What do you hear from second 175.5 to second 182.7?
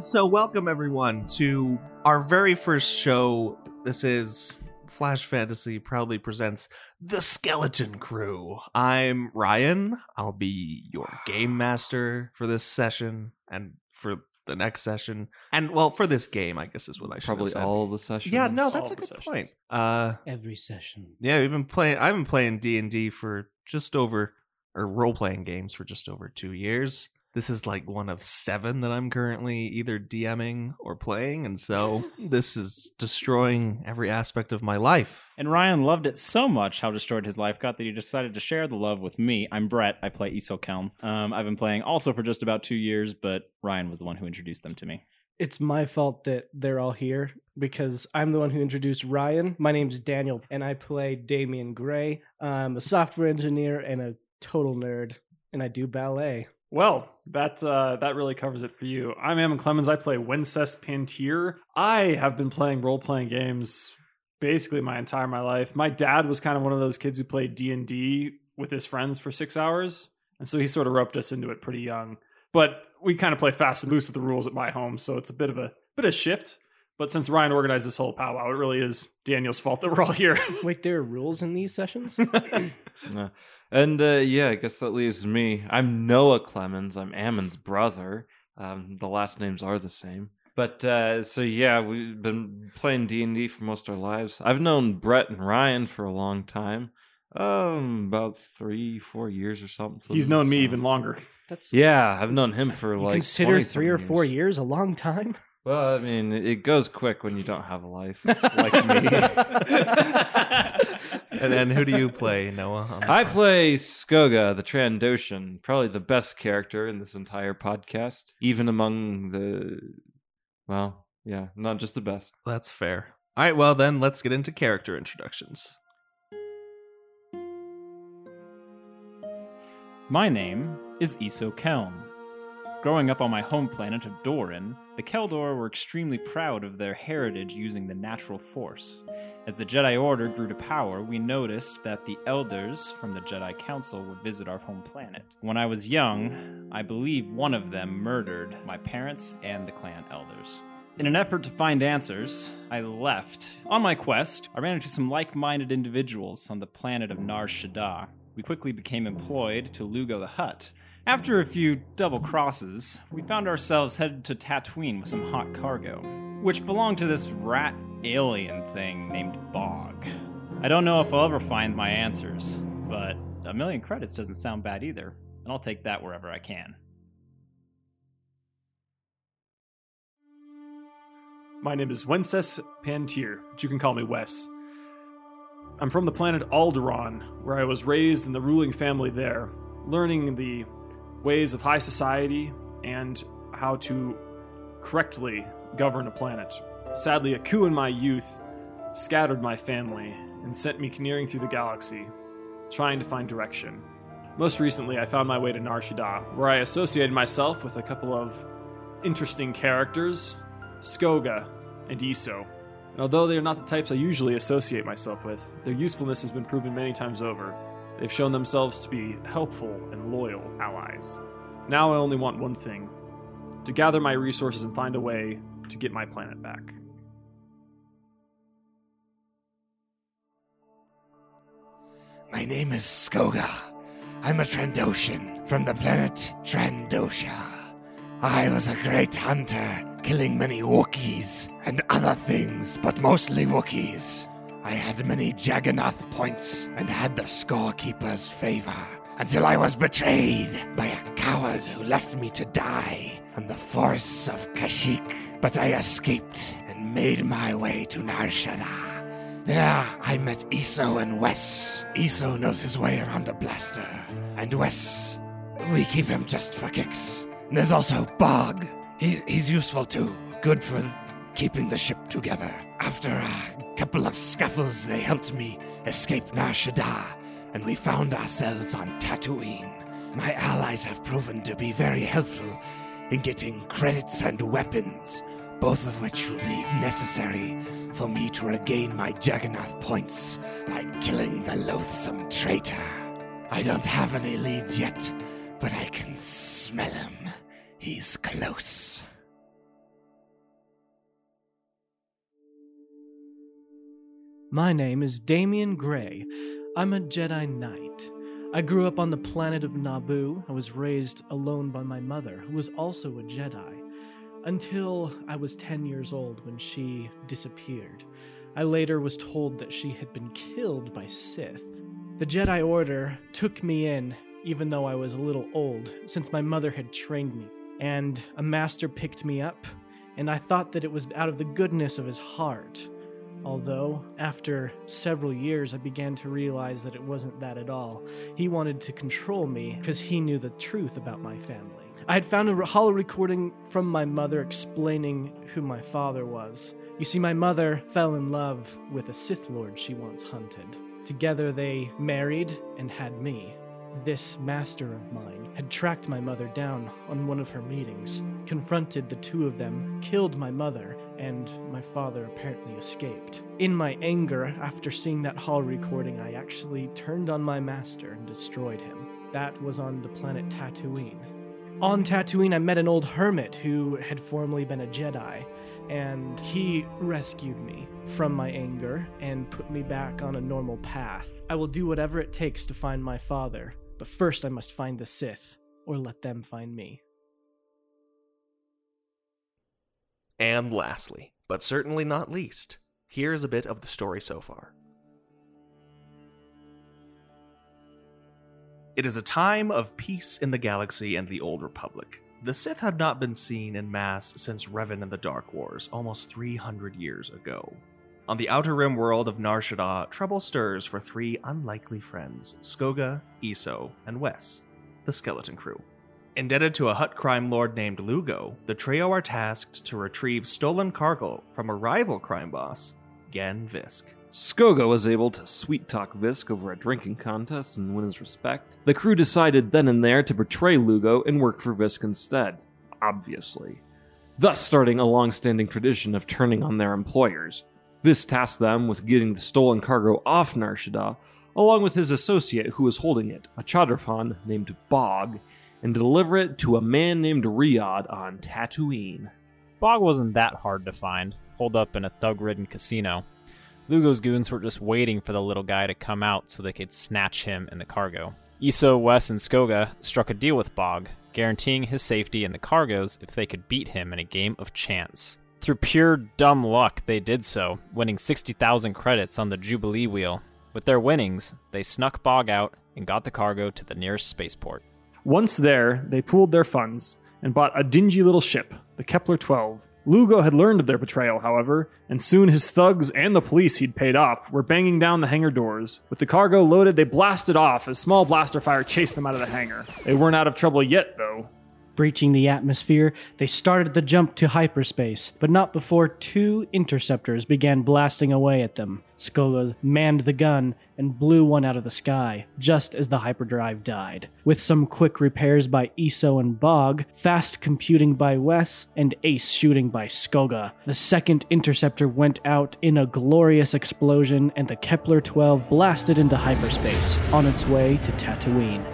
I'll take that wherever I can. My name is Wences